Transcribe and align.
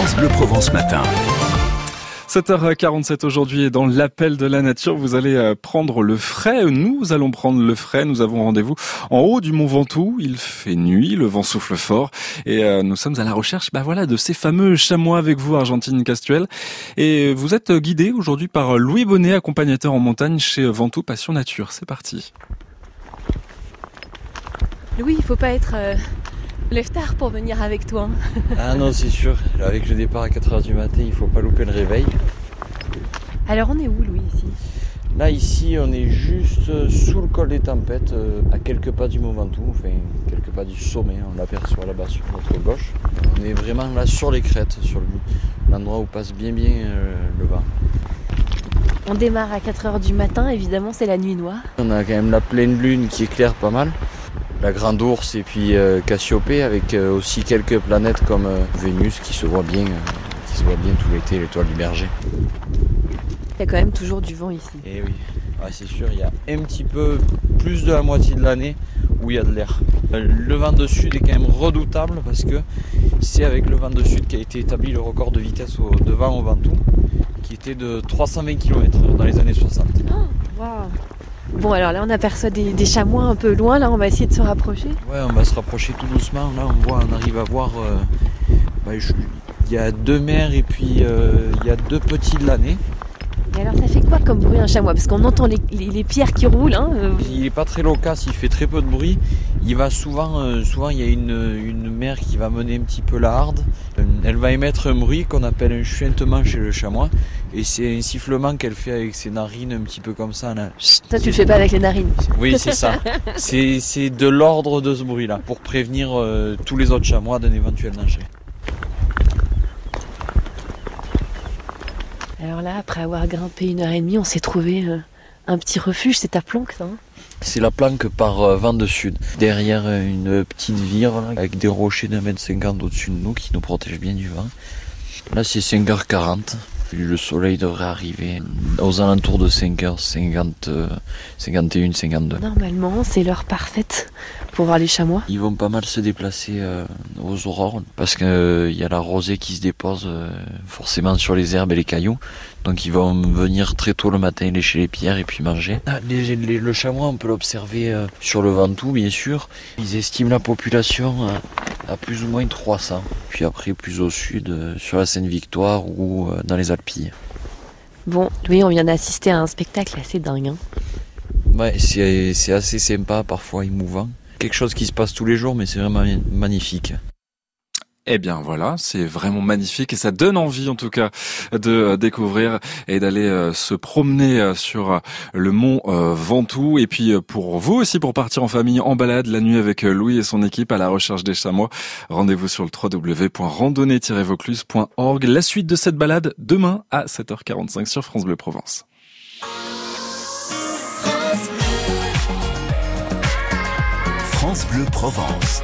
France 0.00 0.16
Bleu 0.16 0.28
Provence 0.28 0.72
Matin. 0.72 1.02
7h47 2.26 3.26
aujourd'hui 3.26 3.64
et 3.64 3.70
dans 3.70 3.84
l'appel 3.84 4.38
de 4.38 4.46
la 4.46 4.62
nature, 4.62 4.96
vous 4.96 5.14
allez 5.14 5.34
euh, 5.34 5.54
prendre 5.54 6.02
le 6.02 6.16
frais. 6.16 6.64
Nous 6.64 7.12
allons 7.12 7.30
prendre 7.30 7.60
le 7.60 7.74
frais. 7.74 8.06
Nous 8.06 8.22
avons 8.22 8.42
rendez-vous 8.44 8.76
en 9.10 9.18
haut 9.18 9.42
du 9.42 9.52
Mont 9.52 9.66
Ventoux. 9.66 10.16
Il 10.18 10.38
fait 10.38 10.74
nuit, 10.74 11.16
le 11.16 11.26
vent 11.26 11.42
souffle 11.42 11.76
fort 11.76 12.10
et 12.46 12.64
euh, 12.64 12.82
nous 12.82 12.96
sommes 12.96 13.20
à 13.20 13.24
la 13.24 13.34
recherche, 13.34 13.68
bah 13.74 13.82
voilà, 13.82 14.06
de 14.06 14.16
ces 14.16 14.32
fameux 14.32 14.74
chamois 14.74 15.18
avec 15.18 15.38
vous, 15.38 15.54
Argentine 15.54 16.02
Castuel. 16.02 16.46
Et 16.96 17.34
vous 17.34 17.54
êtes 17.54 17.70
guidé 17.70 18.10
aujourd'hui 18.10 18.48
par 18.48 18.78
Louis 18.78 19.04
Bonnet, 19.04 19.34
accompagnateur 19.34 19.92
en 19.92 19.98
montagne 19.98 20.38
chez 20.38 20.64
Ventoux 20.64 21.02
Passion 21.02 21.34
Nature. 21.34 21.72
C'est 21.72 21.84
parti. 21.84 22.32
Louis, 24.98 25.16
il 25.18 25.24
faut 25.24 25.36
pas 25.36 25.50
être 25.50 25.72
euh, 25.74 25.94
lève 26.70 26.90
tard 26.90 27.14
pour 27.16 27.30
venir 27.30 27.60
avec 27.62 27.86
toi. 27.86 28.08
hein. 28.12 28.54
Ah 28.58 28.74
non, 28.74 28.92
c'est 28.92 29.10
sûr. 29.10 29.36
Avec 29.64 29.88
le 29.88 29.94
départ 29.94 30.22
à 30.22 30.28
4h 30.28 30.62
du 30.62 30.74
matin, 30.74 31.00
il 31.04 31.12
faut 31.12 31.26
pas 31.26 31.40
louper 31.40 31.64
le 31.64 31.72
réveil. 31.72 32.04
Alors 33.48 33.70
on 33.70 33.78
est 33.78 33.88
où 33.88 34.02
Louis 34.02 34.22
ici? 34.34 34.44
Là, 35.18 35.28
ici, 35.28 35.76
on 35.78 35.92
est 35.92 36.08
juste 36.08 36.68
euh, 36.68 36.88
sous 36.88 37.20
le 37.20 37.26
col 37.26 37.48
des 37.48 37.58
tempêtes, 37.58 38.12
euh, 38.12 38.40
à 38.52 38.58
quelques 38.60 38.92
pas 38.92 39.08
du 39.08 39.18
Mont 39.18 39.32
Ventoux, 39.32 39.64
enfin, 39.70 39.88
quelques 40.28 40.50
pas 40.54 40.64
du 40.64 40.76
sommet. 40.80 41.16
On 41.34 41.36
l'aperçoit 41.36 41.84
là-bas 41.84 42.06
sur 42.08 42.22
notre 42.32 42.62
gauche. 42.62 42.92
On 43.38 43.44
est 43.44 43.52
vraiment 43.52 43.88
là 43.92 44.06
sur 44.06 44.30
les 44.30 44.40
crêtes, 44.40 44.78
sur 44.82 45.00
le- 45.00 45.06
l'endroit 45.72 45.98
où 45.98 46.04
passe 46.04 46.32
bien 46.32 46.52
bien 46.52 46.70
euh, 46.84 47.14
le 47.40 47.44
vent. 47.46 47.62
On 49.08 49.14
démarre 49.14 49.52
à 49.52 49.58
4h 49.58 49.98
du 50.00 50.12
matin, 50.12 50.48
évidemment 50.48 50.92
c'est 50.92 51.06
la 51.06 51.18
nuit 51.18 51.34
noire. 51.34 51.58
On 51.78 51.90
a 51.90 52.04
quand 52.04 52.12
même 52.12 52.30
la 52.30 52.40
pleine 52.40 52.78
lune 52.80 53.08
qui 53.08 53.24
éclaire 53.24 53.54
pas 53.54 53.70
mal. 53.70 53.90
La 54.62 54.72
grande 54.72 55.00
ours 55.00 55.34
et 55.34 55.42
puis 55.42 55.74
euh, 55.74 56.00
Cassiopée 56.00 56.62
avec 56.62 56.92
euh, 56.92 57.10
aussi 57.16 57.42
quelques 57.44 57.78
planètes 57.78 58.22
comme 58.26 58.44
euh, 58.44 58.60
Vénus 58.78 59.18
qui 59.20 59.32
se 59.32 59.46
voit 59.46 59.62
bien, 59.62 59.84
qui 59.84 60.56
se 60.58 60.64
voit 60.64 60.76
bien 60.76 60.92
tout 60.94 61.10
l'été, 61.12 61.38
l'étoile 61.38 61.66
du 61.66 61.74
berger. 61.74 62.08
Il 63.56 63.60
y 63.60 63.62
a 63.62 63.66
quand 63.66 63.78
même 63.78 63.92
toujours 63.92 64.20
du 64.20 64.34
vent 64.34 64.50
ici. 64.50 64.68
Et 64.84 65.02
oui, 65.02 65.14
Ouais, 65.62 65.68
c'est 65.72 65.86
sûr, 65.86 66.08
il 66.10 66.18
y 66.18 66.22
a 66.22 66.30
un 66.48 66.62
petit 66.62 66.84
peu 66.84 67.18
plus 67.58 67.84
de 67.84 67.92
la 67.92 68.02
moitié 68.02 68.34
de 68.34 68.42
l'année 68.42 68.76
où 69.22 69.30
il 69.30 69.36
y 69.36 69.38
a 69.38 69.42
de 69.42 69.52
l'air. 69.52 69.80
Le 70.10 70.54
vent 70.54 70.72
de 70.72 70.86
sud 70.86 71.14
est 71.14 71.20
quand 71.20 71.38
même 71.38 71.44
redoutable 71.50 72.20
parce 72.24 72.44
que 72.44 72.62
c'est 73.20 73.44
avec 73.44 73.68
le 73.68 73.76
vent 73.76 73.90
de 73.90 74.02
sud 74.02 74.26
qu'a 74.26 74.38
été 74.38 74.60
établi 74.60 74.92
le 74.92 75.00
record 75.00 75.30
de 75.30 75.40
vitesse 75.40 75.78
au, 75.78 75.94
de 75.94 76.12
vent 76.12 76.38
au 76.38 76.42
Ventoux 76.42 76.76
qui 77.42 77.54
était 77.54 77.74
de 77.74 78.00
320 78.00 78.56
km 78.56 78.98
dans 78.98 79.24
les 79.24 79.38
années 79.38 79.52
60. 79.52 79.86
Bon 81.52 81.72
alors 81.72 81.92
là 81.92 82.02
on 82.06 82.10
aperçoit 82.10 82.50
des, 82.50 82.86
chamois 82.86 83.24
un 83.24 83.34
peu 83.34 83.54
loin, 83.54 83.78
là 83.78 83.90
on 83.90 83.96
va 83.96 84.06
essayer 84.06 84.26
de 84.26 84.32
se 84.32 84.40
rapprocher. 84.40 84.88
Ouais, 85.10 85.18
on 85.28 85.32
va 85.32 85.44
se 85.44 85.54
rapprocher 85.54 85.92
tout 85.98 86.06
doucement. 86.06 86.52
Là, 86.56 86.66
on 86.68 86.88
voit, 86.88 87.00
on 87.10 87.14
arrive 87.14 87.38
à 87.38 87.44
voir. 87.44 87.70
euh, 87.78 87.96
bah, 88.86 88.92
il 89.66 89.74
y 89.74 89.78
a 89.78 89.92
deux 89.92 90.18
mères 90.18 90.52
et 90.52 90.64
puis 90.64 90.98
euh, 91.02 91.52
il 91.60 91.68
y 91.68 91.70
a 91.70 91.76
deux 91.76 92.00
petits 92.00 92.36
de 92.36 92.46
l'année. 92.46 92.76
Alors 93.70 93.82
ça 93.88 93.92
fait 93.92 94.00
quoi 94.06 94.18
comme 94.18 94.38
bruit 94.40 94.58
un 94.58 94.66
chamois? 94.66 94.94
Parce 94.94 95.06
qu'on 95.06 95.24
entend 95.24 95.46
les, 95.46 95.58
les- 95.72 95.86
les 95.90 96.04
pierres 96.04 96.32
qui 96.32 96.46
roulent. 96.46 96.74
Hein, 96.74 96.90
euh. 96.94 97.12
Il 97.30 97.44
est 97.46 97.50
pas 97.50 97.64
très 97.64 97.82
loquace, 97.82 98.26
il 98.26 98.32
fait 98.32 98.48
très 98.48 98.66
peu 98.66 98.80
de 98.82 98.86
bruit. 98.86 99.18
Il 99.66 99.76
va 99.76 99.90
souvent, 99.90 100.40
euh, 100.40 100.64
souvent 100.64 100.88
il 100.90 100.98
y 100.98 101.02
a 101.02 101.06
une, 101.06 101.30
une 101.64 101.90
mère 101.90 102.18
qui 102.18 102.36
va 102.36 102.50
mener 102.50 102.76
un 102.76 102.80
petit 102.80 103.02
peu 103.02 103.18
la 103.18 103.32
harde. 103.32 103.60
Euh, 103.98 104.02
Elle 104.24 104.36
va 104.36 104.52
émettre 104.52 104.88
un 104.88 104.94
bruit 104.94 105.24
qu'on 105.24 105.42
appelle 105.42 105.72
un 105.72 105.84
chuintement 105.84 106.42
chez 106.44 106.58
le 106.58 106.72
chamois. 106.72 107.08
Et 107.54 107.64
c'est 107.64 107.96
un 107.96 108.00
sifflement 108.00 108.56
qu'elle 108.56 108.74
fait 108.74 108.92
avec 108.92 109.14
ses 109.14 109.30
narines 109.30 109.72
un 109.72 109.80
petit 109.80 110.00
peu 110.00 110.12
comme 110.14 110.32
ça. 110.32 110.54
Là. 110.54 110.70
Ça 110.78 111.18
tu 111.18 111.26
le 111.26 111.32
fais 111.32 111.46
pas 111.46 111.54
avec 111.54 111.72
les 111.72 111.78
narines. 111.80 112.10
Oui, 112.38 112.54
c'est 112.58 112.72
ça. 112.72 112.92
C'est 113.36 114.10
de 114.10 114.28
l'ordre 114.28 114.80
de 114.80 114.94
ce 114.94 115.02
bruit-là 115.04 115.40
pour 115.44 115.60
prévenir 115.60 116.10
euh, 116.12 116.56
tous 116.64 116.76
les 116.76 116.90
autres 116.90 117.04
chamois 117.04 117.38
d'un 117.38 117.52
éventuel 117.52 117.92
danger. 117.92 118.20
Alors 122.42 122.62
là 122.62 122.78
après 122.78 123.02
avoir 123.02 123.26
grimpé 123.26 123.66
une 123.66 123.80
heure 123.80 123.92
et 123.92 124.00
demie 124.00 124.16
on 124.16 124.24
s'est 124.24 124.40
trouvé 124.40 124.84
euh, 124.84 124.98
un 125.46 125.58
petit 125.58 125.78
refuge, 125.78 126.16
c'est 126.18 126.28
ta 126.28 126.40
planque 126.40 126.74
C'est 127.42 127.60
la 127.60 127.70
planque 127.70 128.08
par 128.08 128.40
euh, 128.40 128.56
vent 128.56 128.72
de 128.72 128.86
sud. 128.86 129.18
Derrière 129.38 129.82
euh, 129.84 130.00
une 130.06 130.44
petite 130.44 130.78
vire 130.78 131.16
avec 131.16 131.58
des 131.58 131.68
rochers 131.68 132.08
d'un 132.08 132.20
mètre 132.22 132.40
cinquante 132.40 132.82
au-dessus 132.82 133.10
de 133.10 133.16
nous 133.16 133.34
qui 133.34 133.50
nous 133.52 133.60
protègent 133.60 134.00
bien 134.00 134.14
du 134.14 134.28
vent. 134.28 134.46
Là 135.34 135.44
c'est 135.44 135.58
5h40. 135.58 136.56
Le 136.92 137.16
soleil 137.16 137.56
devrait 137.56 137.84
arriver 137.84 138.42
aux 138.78 139.00
alentours 139.00 139.38
de 139.38 139.48
5h50, 139.48 140.52
euh, 140.68 140.88
51, 141.38 141.92
52. 141.92 142.38
Normalement 142.38 143.04
c'est 143.04 143.22
l'heure 143.22 143.44
parfaite 143.44 144.12
pour 144.52 144.64
voir 144.66 144.78
les 144.78 144.88
chamois. 144.88 145.22
Ils 145.28 145.38
vont 145.38 145.54
pas 145.54 145.68
mal 145.68 145.84
se 145.84 146.00
déplacer 146.00 146.54
euh, 146.56 146.84
aux 147.22 147.46
aurores 147.46 147.80
parce 147.94 148.16
qu'il 148.16 148.72
y 148.72 148.82
a 148.82 148.88
la 148.88 148.98
rosée 148.98 149.38
qui 149.38 149.54
se 149.54 149.60
dépose 149.60 150.02
euh, 150.06 150.30
forcément 150.66 151.16
sur 151.16 151.36
les 151.36 151.54
herbes 151.54 151.70
et 151.72 151.76
les 151.76 151.84
cailloux. 151.84 152.18
Donc 152.64 152.84
ils 152.84 152.92
vont 152.92 153.14
venir 153.22 153.76
très 153.76 153.94
tôt 153.94 154.10
le 154.10 154.18
matin 154.18 154.50
lécher 154.50 154.80
les 154.80 154.88
pierres 154.88 155.16
et 155.16 155.24
puis 155.24 155.44
manger. 155.44 155.78
Ah, 155.86 156.00
les- 156.08 156.34
les- 156.34 156.58
le 156.58 156.72
chamois, 156.72 157.06
on 157.06 157.16
peut 157.16 157.28
l'observer 157.28 157.92
euh, 157.92 158.06
sur 158.20 158.42
le 158.42 158.50
Ventoux 158.50 158.90
bien 158.92 159.10
sûr. 159.10 159.48
Ils 159.78 159.94
estiment 159.96 160.28
la 160.30 160.40
population 160.40 161.28
à, 161.90 161.96
plus 161.96 162.24
ou 162.24 162.28
moins 162.28 162.46
300. 162.46 163.02
Puis 163.28 163.44
après 163.44 163.74
plus 163.74 164.00
au 164.00 164.10
sud, 164.10 164.48
euh, 164.50 164.74
sur 164.78 164.98
la 164.98 165.06
Seine-Victoire 165.06 165.86
ou 165.88 166.28
euh, 166.30 166.40
dans 166.44 166.56
les 166.56 166.70
Alpilles. 166.70 167.12
Bon 168.06 168.28
Louis 168.48 168.64
on 168.64 168.68
vient 168.68 168.84
d'assister 168.84 169.30
à 169.30 169.38
un 169.40 169.46
spectacle 169.46 169.98
assez 170.00 170.18
dingue. 170.18 170.48
hein. 170.48 170.56
Ouais, 171.54 171.74
c'est 171.78 172.52
assez 172.52 172.78
sympa, 172.78 173.22
parfois 173.24 173.64
émouvant. 173.64 174.08
Quelque 174.38 174.54
chose 174.54 174.72
qui 174.72 174.86
se 174.86 174.92
passe 174.92 175.12
tous 175.12 175.24
les 175.26 175.36
jours, 175.36 175.54
mais 175.54 175.66
c'est 175.66 175.78
vraiment 175.78 176.04
magnifique. 176.30 176.94
Eh 178.12 178.18
bien 178.18 178.40
voilà, 178.40 178.74
c'est 178.76 179.04
vraiment 179.04 179.40
magnifique 179.40 179.92
et 179.92 179.96
ça 179.96 180.10
donne 180.10 180.36
envie 180.36 180.68
en 180.68 180.74
tout 180.74 180.90
cas 180.90 181.10
de 181.52 181.70
euh, 181.70 181.96
découvrir 181.96 182.58
et 182.88 182.98
d'aller 182.98 183.20
euh, 183.20 183.52
se 183.52 183.74
promener 183.74 184.40
euh, 184.40 184.52
sur 184.52 185.00
le 185.32 185.52
mont 185.52 185.80
Ventoux 185.84 186.80
et 186.80 186.88
puis 186.88 187.12
pour 187.22 187.60
vous 187.60 187.74
aussi 187.74 188.00
pour 188.00 188.12
partir 188.12 188.42
en 188.42 188.48
famille 188.48 188.80
en 188.80 188.96
balade 188.96 189.28
la 189.28 189.40
nuit 189.40 189.58
avec 189.58 189.82
Louis 189.82 190.18
et 190.18 190.24
son 190.24 190.42
équipe 190.42 190.72
à 190.72 190.78
la 190.78 190.88
recherche 190.88 191.22
des 191.22 191.34
chamois. 191.34 191.70
Rendez-vous 192.08 192.48
sur 192.48 192.64
le 192.64 192.70
www.randonnée-vaucluse.org. 192.82 195.22
La 195.22 195.42
suite 195.42 195.68
de 195.68 195.76
cette 195.76 195.94
balade 195.94 196.34
demain 196.36 196.82
à 196.90 197.04
7h45 197.04 197.86
sur 197.86 198.04
France 198.04 198.24
Bleu 198.24 198.34
Provence. 198.34 198.86
France 204.32 204.66
Bleu 204.66 204.84
Provence. 204.90 205.62